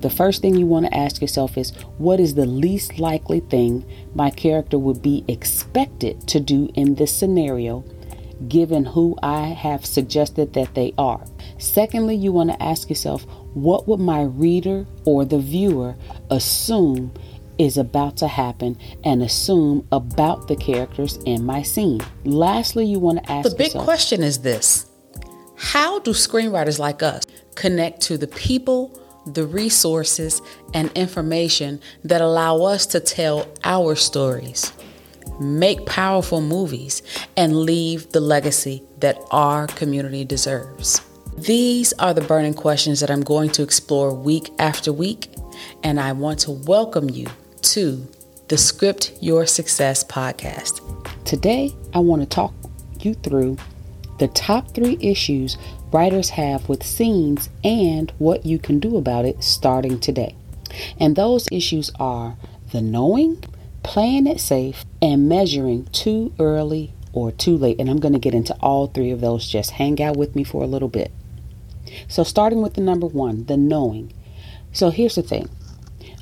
[0.00, 3.84] The first thing you want to ask yourself is what is the least likely thing
[4.14, 7.84] my character would be expected to do in this scenario,
[8.46, 11.24] given who I have suggested that they are?
[11.58, 15.96] Secondly, you want to ask yourself what would my reader or the viewer
[16.30, 17.12] assume
[17.58, 22.00] is about to happen and assume about the characters in my scene.
[22.24, 24.86] Lastly, you want to ask The big yourself, question is this
[25.56, 27.24] How do screenwriters like us
[27.56, 28.97] connect to the people,
[29.34, 30.42] the resources,
[30.74, 34.72] and information that allow us to tell our stories,
[35.40, 37.02] make powerful movies,
[37.36, 41.00] and leave the legacy that our community deserves?
[41.36, 45.30] These are the burning questions that I'm going to explore week after week,
[45.84, 47.28] and I want to welcome you
[47.62, 48.06] to
[48.48, 50.80] the Script Your Success podcast.
[51.24, 52.54] Today, I want to talk
[53.00, 53.56] you through
[54.18, 55.56] the top three issues
[55.92, 60.34] writers have with scenes and what you can do about it starting today.
[60.98, 62.36] And those issues are
[62.72, 63.42] the knowing,
[63.82, 67.80] playing it safe, and measuring too early or too late.
[67.80, 69.48] And I'm going to get into all three of those.
[69.48, 71.10] Just hang out with me for a little bit.
[72.06, 74.12] So, starting with the number one, the knowing.
[74.72, 75.48] So, here's the thing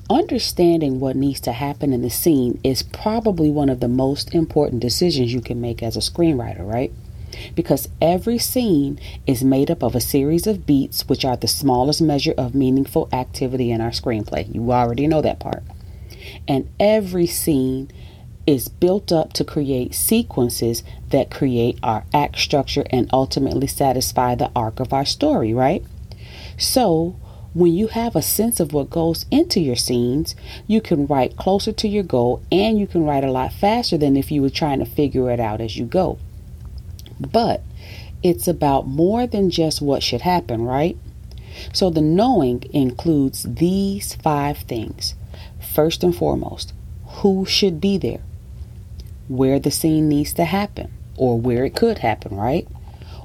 [0.09, 4.81] understanding what needs to happen in the scene is probably one of the most important
[4.81, 6.93] decisions you can make as a screenwriter, right?
[7.55, 12.01] Because every scene is made up of a series of beats, which are the smallest
[12.01, 14.53] measure of meaningful activity in our screenplay.
[14.55, 15.63] You already know that part.
[16.49, 17.91] And every scene
[18.47, 24.51] is built up to create sequences that create our act structure and ultimately satisfy the
[24.55, 25.85] arc of our story, right?
[26.57, 27.17] So,
[27.55, 31.73] when you have a sense of what goes into your scenes, you can write closer
[31.73, 34.79] to your goal and you can write a lot faster than if you were trying
[34.79, 36.19] to figure it out as you go.
[37.21, 37.63] But
[38.23, 40.97] it's about more than just what should happen, right?
[41.73, 45.15] So the knowing includes these five things.
[45.75, 46.73] First and foremost,
[47.07, 48.23] who should be there,
[49.29, 52.67] where the scene needs to happen, or where it could happen, right?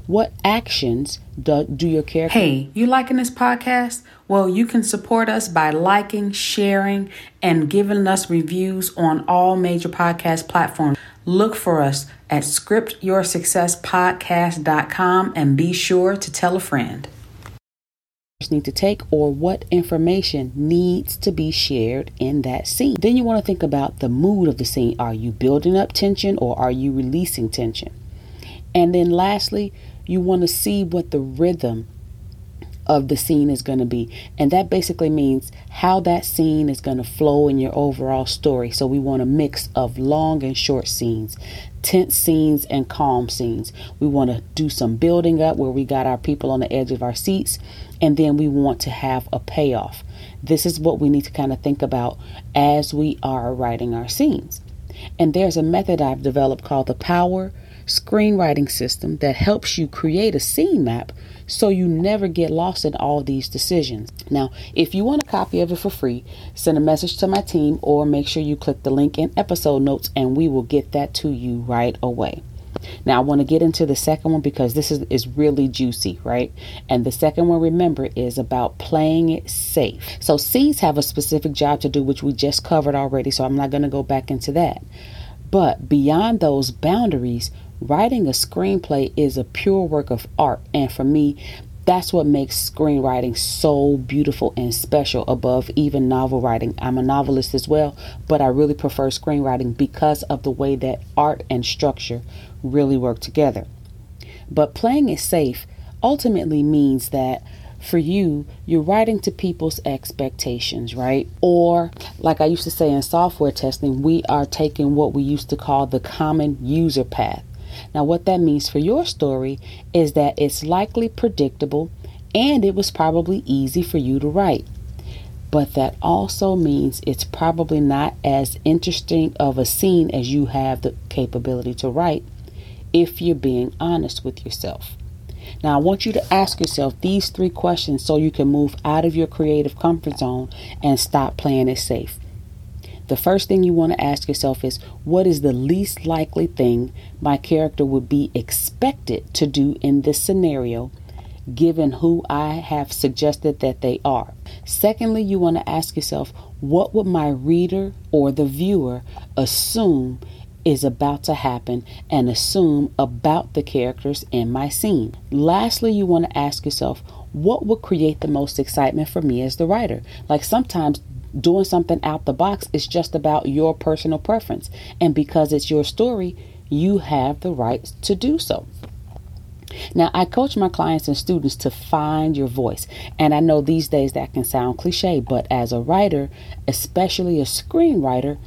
[0.08, 2.40] What actions do, do your character?
[2.40, 4.02] Hey, you liking this podcast?
[4.28, 7.10] Well, you can support us by liking, sharing,
[7.42, 10.98] and giving us reviews on all major podcast platforms.
[11.26, 17.08] Look for us at scriptyoursuccesspodcast.com and be sure to tell a friend.
[18.50, 22.96] Need to take or what information needs to be shared in that scene.
[23.00, 24.96] Then you want to think about the mood of the scene.
[25.00, 27.94] Are you building up tension or are you releasing tension?
[28.74, 29.72] And then lastly,
[30.06, 31.88] you want to see what the rhythm
[32.92, 34.14] of the scene is going to be.
[34.38, 38.70] And that basically means how that scene is going to flow in your overall story.
[38.70, 41.38] So we want a mix of long and short scenes,
[41.84, 43.72] tense scenes and calm scenes.
[44.02, 46.92] We want to do some building up where we got our people on the edge
[46.92, 47.60] of our seats.
[48.02, 50.04] And then we want to have a payoff.
[50.44, 52.18] This is what we need to kind of think about
[52.54, 54.60] as we are writing our scenes.
[55.18, 57.54] And there's a method I've developed called the Power
[57.86, 61.12] screenwriting system that helps you create a scene map
[61.52, 64.12] so you never get lost in all these decisions.
[64.30, 66.24] Now, if you want a copy of it for free,
[66.56, 69.82] send a message to my team or make sure you click the link in episode
[69.82, 72.42] notes and we will get that to you right away.
[73.06, 76.20] Now, I want to get into the second one because this is, is really juicy,
[76.24, 76.52] right?
[76.90, 80.18] And the second one, remember, is about playing it safe.
[80.20, 83.56] So, scenes have a specific job to do, which we just covered already, so I'm
[83.56, 84.82] not going to go back into that.
[85.52, 87.52] But beyond those boundaries,
[87.82, 90.62] writing a screenplay is a pure work of art.
[90.74, 91.44] And for me,
[91.86, 96.76] that's what makes screenwriting so beautiful and special above even novel writing.
[96.80, 97.98] I'm a novelist as well,
[98.28, 102.22] but I really prefer screenwriting because of the way that art and structure
[102.62, 103.66] really work together.
[104.50, 105.66] But playing it safe
[106.04, 107.42] ultimately means that
[107.82, 111.28] for you, you're writing to people's expectations, right?
[111.42, 111.90] Or,
[112.20, 115.58] like I used to say in software testing, we are taking what we used to
[115.58, 117.44] call the common user path.
[117.94, 119.60] Now, what that means for your story
[119.94, 121.92] is that it's likely predictable
[122.34, 124.66] and it was probably easy for you to write.
[125.52, 130.82] But that also means it's probably not as interesting of a scene as you have
[130.82, 132.24] the capability to write
[132.94, 134.96] if you're being honest with yourself.
[135.64, 139.04] Now, I want you to ask yourself these three questions so you can move out
[139.04, 140.50] of your creative comfort zone
[140.82, 142.18] and stop playing it safe.
[143.12, 146.94] The first thing you want to ask yourself is what is the least likely thing
[147.20, 150.92] my character would be expected to do in this scenario,
[151.54, 154.34] given who I have suggested that they are?
[154.64, 156.32] Secondly, you want to ask yourself
[156.62, 159.02] what would my reader or the viewer
[159.36, 160.22] assume
[160.64, 165.18] is about to happen and assume about the characters in my scene.
[165.32, 167.04] Lastly, you want to ask yourself
[167.34, 170.02] what would create the most excitement for me as the writer?
[170.30, 171.02] Like sometimes
[171.40, 174.70] doing something out the box is just about your personal preference.
[175.00, 176.36] And because it's your story,
[176.70, 178.66] you have the right to do so.
[179.96, 182.88] Now, I coach my clients and students to find your voice.
[183.18, 186.30] And I know these days that can sound cliche, but as a writer,
[186.68, 188.38] especially a screenwriter,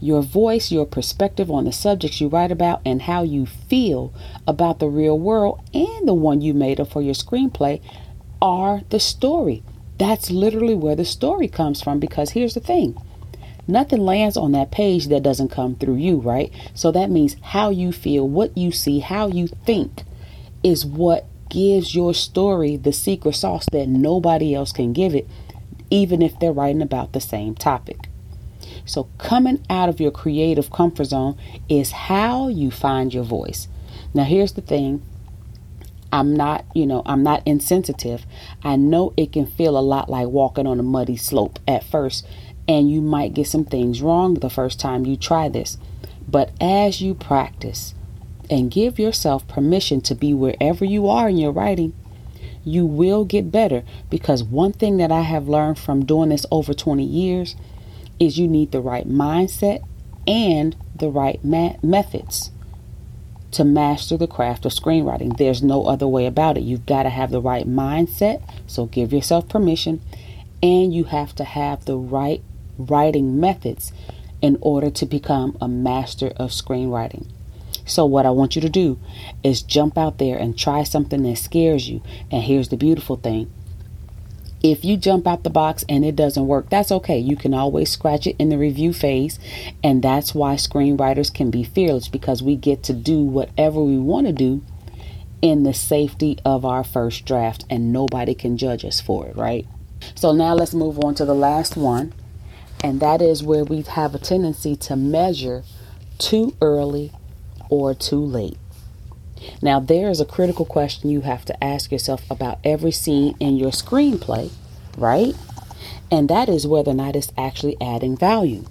[0.00, 4.12] your voice, your perspective on the subjects you write about, and how you feel
[4.46, 7.80] about the real world and the one you made up for your screenplay
[8.40, 9.62] are the story.
[9.98, 12.96] That's literally where the story comes from because here's the thing
[13.68, 16.52] nothing lands on that page that doesn't come through you, right?
[16.74, 20.02] So that means how you feel, what you see, how you think
[20.62, 25.28] is what gives your story the secret sauce that nobody else can give it,
[25.90, 28.08] even if they're writing about the same topic.
[28.84, 33.68] So, coming out of your creative comfort zone is how you find your voice.
[34.14, 35.02] Now, here's the thing
[36.12, 38.26] I'm not, you know, I'm not insensitive.
[38.62, 42.26] I know it can feel a lot like walking on a muddy slope at first,
[42.68, 45.78] and you might get some things wrong the first time you try this.
[46.28, 47.94] But as you practice
[48.50, 51.94] and give yourself permission to be wherever you are in your writing,
[52.62, 56.74] you will get better because one thing that I have learned from doing this over
[56.74, 57.56] 20 years
[58.20, 59.84] is you need the right mindset
[60.26, 62.51] and the right ma- methods
[63.52, 65.36] to master the craft of screenwriting.
[65.36, 66.64] There's no other way about it.
[66.64, 70.00] You've got to have the right mindset, so give yourself permission,
[70.62, 72.42] and you have to have the right
[72.78, 73.92] writing methods
[74.40, 77.26] in order to become a master of screenwriting.
[77.84, 78.98] So, what I want you to do
[79.42, 82.02] is jump out there and try something that scares you.
[82.30, 83.50] And here's the beautiful thing
[84.62, 87.18] if you jump out the box and it doesn't work, that's okay.
[87.18, 89.38] You can always scratch it in the review phase.
[89.82, 94.26] And that's why screenwriters can be fearless because we get to do whatever we want
[94.28, 94.62] to do
[95.40, 99.66] in the safety of our first draft and nobody can judge us for it, right?
[100.14, 102.12] So now let's move on to the last one.
[102.84, 105.64] And that is where we have a tendency to measure
[106.18, 107.12] too early
[107.68, 108.56] or too late.
[109.60, 113.56] Now, there is a critical question you have to ask yourself about every scene in
[113.56, 114.50] your screenplay,
[114.96, 115.34] right?
[116.10, 118.64] And that is whether or not it's actually adding value.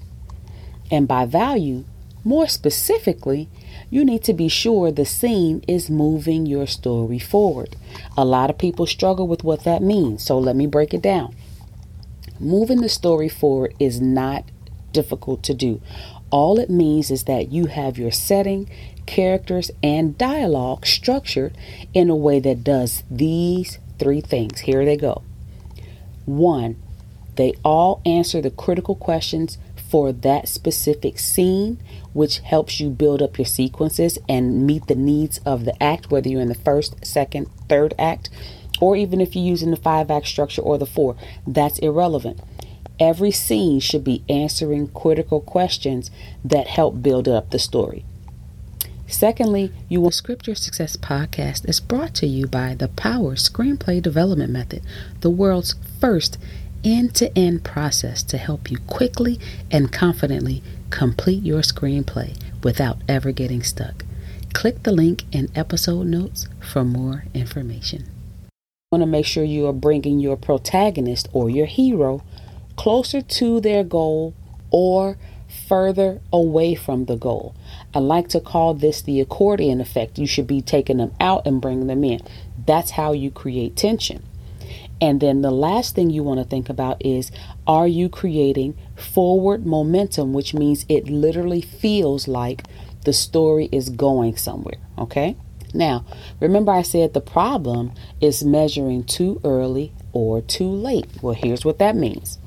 [0.89, 1.85] And by value,
[2.23, 3.49] more specifically,
[3.89, 7.75] you need to be sure the scene is moving your story forward.
[8.15, 11.35] A lot of people struggle with what that means, so let me break it down.
[12.39, 14.45] Moving the story forward is not
[14.91, 15.81] difficult to do.
[16.29, 18.69] All it means is that you have your setting,
[19.11, 21.53] characters, and dialogue structured
[21.93, 24.61] in a way that does these three things.
[24.61, 25.21] Here they go.
[26.25, 26.81] One,
[27.35, 29.57] they all answer the critical questions
[29.89, 31.77] for that specific scene,
[32.13, 36.29] which helps you build up your sequences and meet the needs of the act, whether
[36.29, 38.29] you're in the first, second, third act,
[38.79, 41.17] or even if you're using the five act structure or the four.
[41.45, 42.39] That's irrelevant.
[42.97, 46.09] Every scene should be answering critical questions
[46.45, 48.05] that help build up the story.
[49.11, 54.01] Secondly, you will Script Your Success podcast is brought to you by the Power Screenplay
[54.01, 54.81] Development Method,
[55.19, 56.37] the world's first
[56.85, 59.37] end to end process to help you quickly
[59.69, 64.05] and confidently complete your screenplay without ever getting stuck.
[64.53, 68.03] Click the link in episode notes for more information.
[68.03, 68.49] You
[68.93, 72.23] want to make sure you are bringing your protagonist or your hero
[72.77, 74.33] closer to their goal
[74.71, 75.17] or
[75.51, 77.55] further away from the goal.
[77.93, 80.17] I like to call this the accordion effect.
[80.17, 82.21] You should be taking them out and bringing them in.
[82.65, 84.23] That's how you create tension.
[85.01, 87.31] And then the last thing you want to think about is
[87.65, 92.63] are you creating forward momentum, which means it literally feels like
[93.03, 94.77] the story is going somewhere.
[94.97, 95.35] Okay?
[95.73, 96.05] Now,
[96.39, 101.07] remember I said the problem is measuring too early or too late.
[101.21, 102.37] Well, here's what that means.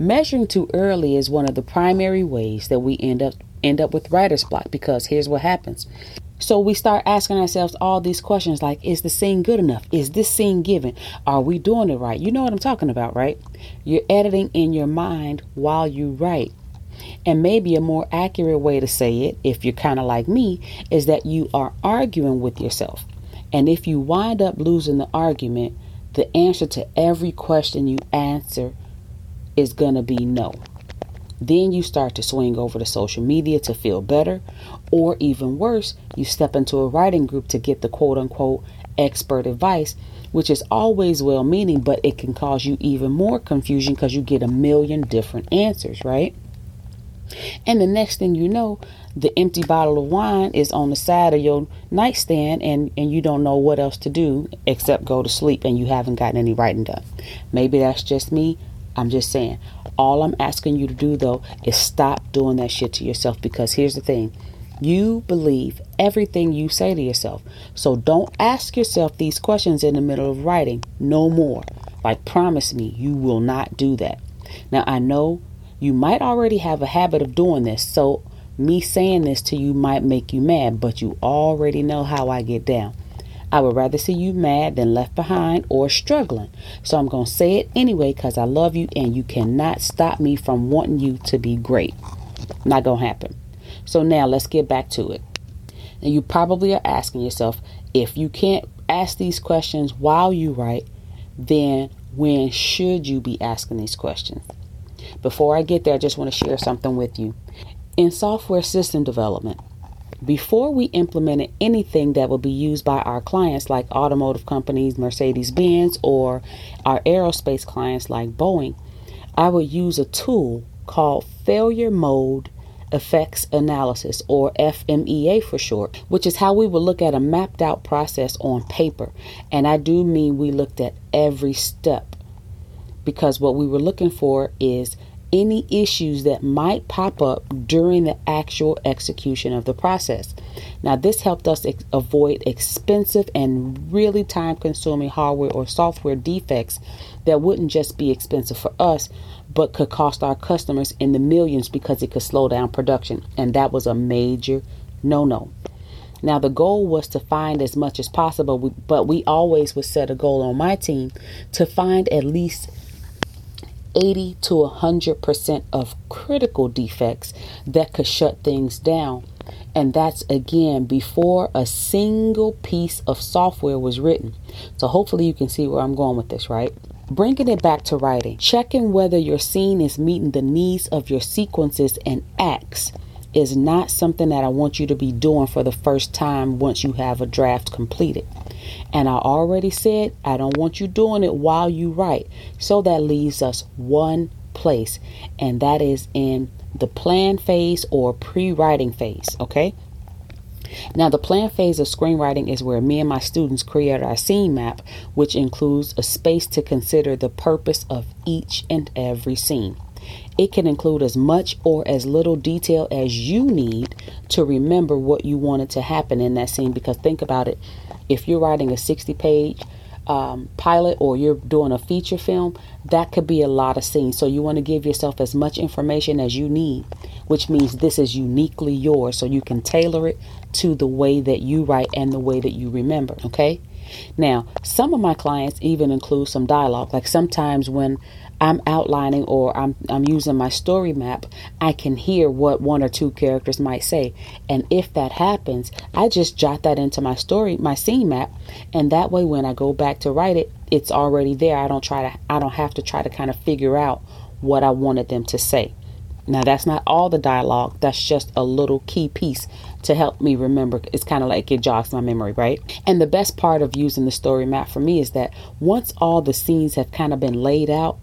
[0.00, 3.92] Measuring too early is one of the primary ways that we end up end up
[3.92, 5.86] with writer's block because here's what happens.
[6.38, 9.84] So we start asking ourselves all these questions like is the scene good enough?
[9.92, 10.96] Is this scene given?
[11.26, 12.18] Are we doing it right?
[12.18, 13.38] You know what I'm talking about, right?
[13.84, 16.52] You're editing in your mind while you write.
[17.26, 20.62] And maybe a more accurate way to say it, if you're kind of like me,
[20.90, 23.04] is that you are arguing with yourself.
[23.52, 25.76] And if you wind up losing the argument,
[26.14, 28.72] the answer to every question you answer
[29.56, 30.54] is going to be no.
[31.40, 34.42] Then you start to swing over to social media to feel better,
[34.90, 38.62] or even worse, you step into a writing group to get the quote unquote
[38.98, 39.96] expert advice,
[40.32, 44.20] which is always well meaning, but it can cause you even more confusion because you
[44.20, 46.34] get a million different answers, right?
[47.66, 48.80] And the next thing you know,
[49.16, 53.22] the empty bottle of wine is on the side of your nightstand and, and you
[53.22, 56.52] don't know what else to do except go to sleep and you haven't gotten any
[56.52, 57.04] writing done.
[57.52, 58.58] Maybe that's just me.
[58.96, 59.58] I'm just saying.
[59.96, 63.74] All I'm asking you to do though is stop doing that shit to yourself because
[63.74, 64.32] here's the thing.
[64.80, 67.42] You believe everything you say to yourself.
[67.74, 70.82] So don't ask yourself these questions in the middle of writing.
[70.98, 71.62] No more.
[72.02, 74.20] Like, promise me you will not do that.
[74.72, 75.42] Now, I know
[75.78, 78.22] you might already have a habit of doing this, so
[78.56, 82.42] me saying this to you might make you mad, but you already know how I
[82.42, 82.94] get down.
[83.52, 86.50] I would rather see you mad than left behind or struggling.
[86.82, 90.20] So I'm going to say it anyway because I love you and you cannot stop
[90.20, 91.94] me from wanting you to be great.
[92.64, 93.36] Not going to happen.
[93.84, 95.22] So now let's get back to it.
[96.00, 97.60] And you probably are asking yourself
[97.92, 100.86] if you can't ask these questions while you write,
[101.36, 104.42] then when should you be asking these questions?
[105.22, 107.34] Before I get there, I just want to share something with you.
[107.96, 109.60] In software system development,
[110.24, 115.50] before we implemented anything that would be used by our clients like automotive companies, Mercedes
[115.50, 116.42] Benz, or
[116.84, 118.74] our aerospace clients like Boeing,
[119.34, 122.50] I would use a tool called Failure Mode
[122.92, 127.62] Effects Analysis, or FMEA for short, which is how we would look at a mapped
[127.62, 129.12] out process on paper.
[129.52, 132.16] And I do mean we looked at every step
[133.04, 134.96] because what we were looking for is
[135.32, 140.34] any issues that might pop up during the actual execution of the process.
[140.82, 146.80] Now, this helped us ex- avoid expensive and really time consuming hardware or software defects
[147.26, 149.08] that wouldn't just be expensive for us,
[149.52, 153.24] but could cost our customers in the millions because it could slow down production.
[153.36, 154.62] And that was a major
[155.02, 155.50] no no.
[156.22, 160.10] Now, the goal was to find as much as possible, but we always would set
[160.10, 161.12] a goal on my team
[161.52, 162.68] to find at least
[163.94, 167.32] 80 to 100% of critical defects
[167.66, 169.24] that could shut things down.
[169.74, 174.34] And that's again before a single piece of software was written.
[174.76, 176.72] So, hopefully, you can see where I'm going with this, right?
[177.10, 181.20] Bringing it back to writing, checking whether your scene is meeting the needs of your
[181.20, 182.92] sequences and acts
[183.34, 186.82] is not something that I want you to be doing for the first time once
[186.82, 188.26] you have a draft completed.
[188.92, 192.26] And I already said I don't want you doing it while you write.
[192.58, 194.98] So that leaves us one place,
[195.38, 199.36] and that is in the plan phase or pre writing phase.
[199.38, 199.74] Okay.
[200.94, 204.54] Now, the plan phase of screenwriting is where me and my students create our scene
[204.54, 204.80] map,
[205.14, 209.76] which includes a space to consider the purpose of each and every scene.
[210.38, 213.94] It can include as much or as little detail as you need
[214.28, 216.72] to remember what you wanted to happen in that scene.
[216.72, 217.58] Because think about it
[218.10, 219.62] if you're writing a 60 page
[220.06, 224.18] um, pilot or you're doing a feature film, that could be a lot of scenes.
[224.18, 226.84] So you want to give yourself as much information as you need,
[227.26, 229.16] which means this is uniquely yours.
[229.16, 230.18] So you can tailor it
[230.54, 233.16] to the way that you write and the way that you remember.
[233.24, 233.60] Okay.
[234.16, 236.92] Now, some of my clients even include some dialogue.
[236.92, 237.98] Like sometimes when
[238.40, 241.26] I'm outlining or I'm, I'm using my story map,
[241.60, 244.14] I can hear what one or two characters might say.
[244.48, 248.30] And if that happens, I just jot that into my story, my scene map.
[248.72, 251.56] And that way, when I go back to write it, it's already there.
[251.56, 254.00] I don't try to, I don't have to try to kind of figure out
[254.40, 255.74] what I wanted them to say.
[256.26, 259.48] Now, that's not all the dialogue, that's just a little key piece
[259.82, 260.80] to help me remember.
[260.92, 262.60] It's kind of like it jogs my memory, right?
[262.86, 266.22] And the best part of using the story map for me is that once all
[266.22, 267.98] the scenes have kind of been laid out,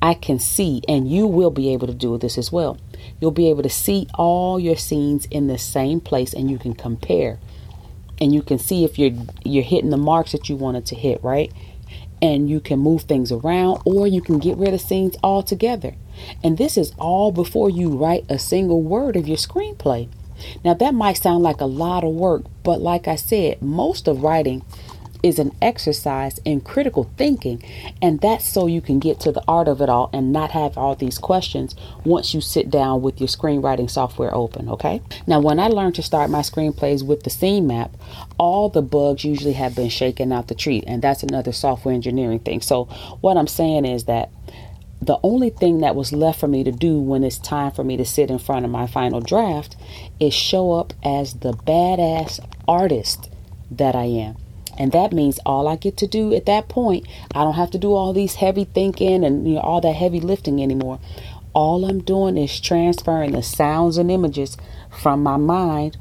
[0.00, 2.76] I can see, and you will be able to do this as well.
[3.20, 6.74] You'll be able to see all your scenes in the same place and you can
[6.74, 7.38] compare.
[8.20, 9.12] And you can see if you're
[9.44, 11.52] you're hitting the marks that you wanted to hit, right?
[12.20, 15.94] And you can move things around or you can get rid of scenes altogether.
[16.42, 20.08] And this is all before you write a single word of your screenplay.
[20.64, 24.22] Now that might sound like a lot of work, but like I said, most of
[24.22, 24.64] writing
[25.22, 27.62] is an exercise in critical thinking,
[28.00, 30.76] and that's so you can get to the art of it all and not have
[30.76, 35.00] all these questions once you sit down with your screenwriting software open, okay?
[35.26, 37.92] Now, when I learned to start my screenplays with the scene map,
[38.38, 42.40] all the bugs usually have been shaken out the tree, and that's another software engineering
[42.40, 42.60] thing.
[42.60, 42.84] So,
[43.20, 44.30] what I'm saying is that
[45.02, 47.96] the only thing that was left for me to do when it's time for me
[47.96, 49.74] to sit in front of my final draft
[50.20, 53.28] is show up as the badass artist
[53.68, 54.36] that I am.
[54.78, 57.78] And that means all I get to do at that point, I don't have to
[57.78, 61.00] do all these heavy thinking and you know all that heavy lifting anymore.
[61.52, 64.56] All I'm doing is transferring the sounds and images
[64.88, 65.96] from my mind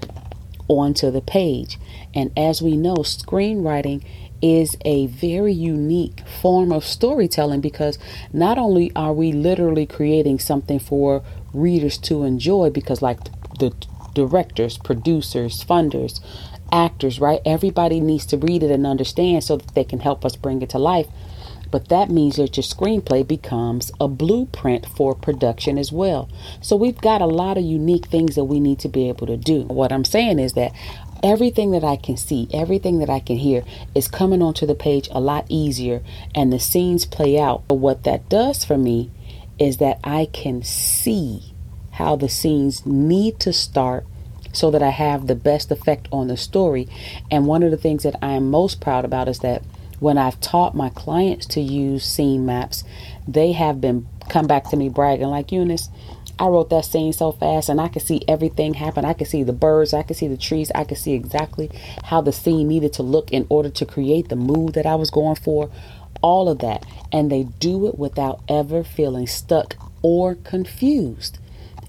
[0.67, 1.79] onto the page.
[2.13, 4.05] And as we know, screenwriting
[4.41, 7.97] is a very unique form of storytelling because
[8.33, 13.19] not only are we literally creating something for readers to enjoy because, like
[13.59, 13.73] the
[14.13, 16.19] directors, producers, funders,
[16.71, 17.41] actors, right?
[17.45, 20.69] Everybody needs to read it and understand so that they can help us bring it
[20.71, 21.07] to life.
[21.71, 26.29] But that means that your screenplay becomes a blueprint for production as well.
[26.61, 29.37] So we've got a lot of unique things that we need to be able to
[29.37, 29.63] do.
[29.63, 30.73] What I'm saying is that
[31.23, 33.63] everything that I can see, everything that I can hear
[33.95, 36.01] is coming onto the page a lot easier
[36.35, 37.67] and the scenes play out.
[37.67, 39.11] But what that does for me
[39.59, 41.53] is that I can see
[41.91, 44.05] how the scenes need to start
[44.53, 46.87] so that I have the best effect on the story.
[47.29, 49.63] And one of the things that I am most proud about is that
[50.01, 52.83] when I've taught my clients to use scene maps,
[53.27, 55.89] they have been come back to me bragging like Eunice.
[56.39, 59.05] I wrote that scene so fast and I could see everything happen.
[59.05, 61.69] I could see the birds, I could see the trees, I could see exactly
[62.05, 65.11] how the scene needed to look in order to create the mood that I was
[65.11, 65.69] going for.
[66.23, 66.83] All of that.
[67.11, 71.37] And they do it without ever feeling stuck or confused.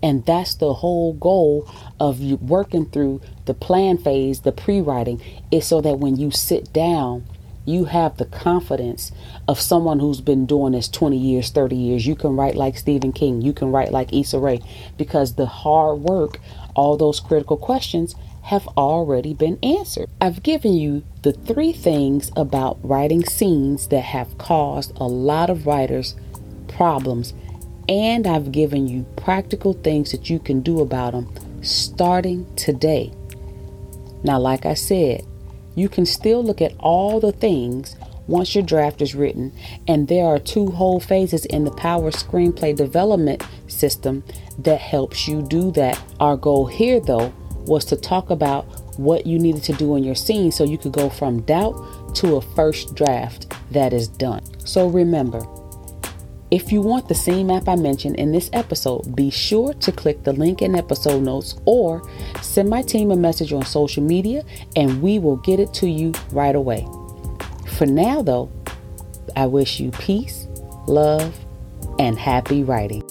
[0.02, 1.66] And that's the whole goal
[1.98, 6.30] of you working through the plan phase, the pre writing, is so that when you
[6.30, 7.24] sit down
[7.64, 9.12] you have the confidence
[9.46, 12.06] of someone who's been doing this 20 years, 30 years.
[12.06, 13.40] You can write like Stephen King.
[13.40, 14.60] You can write like Issa Rae
[14.96, 16.38] because the hard work,
[16.74, 20.08] all those critical questions have already been answered.
[20.20, 25.66] I've given you the three things about writing scenes that have caused a lot of
[25.66, 26.16] writers
[26.68, 27.34] problems,
[27.88, 33.12] and I've given you practical things that you can do about them starting today.
[34.24, 35.24] Now, like I said,
[35.74, 39.52] you can still look at all the things once your draft is written,
[39.88, 44.22] and there are two whole phases in the Power Screenplay Development System
[44.58, 46.00] that helps you do that.
[46.20, 47.32] Our goal here, though,
[47.66, 48.64] was to talk about
[48.98, 52.36] what you needed to do in your scene so you could go from doubt to
[52.36, 54.42] a first draft that is done.
[54.64, 55.40] So remember,
[56.52, 60.22] if you want the scene map I mentioned in this episode, be sure to click
[60.22, 62.06] the link in episode notes or
[62.42, 64.44] send my team a message on social media
[64.76, 66.86] and we will get it to you right away.
[67.78, 68.52] For now, though,
[69.34, 70.46] I wish you peace,
[70.86, 71.34] love,
[71.98, 73.01] and happy writing.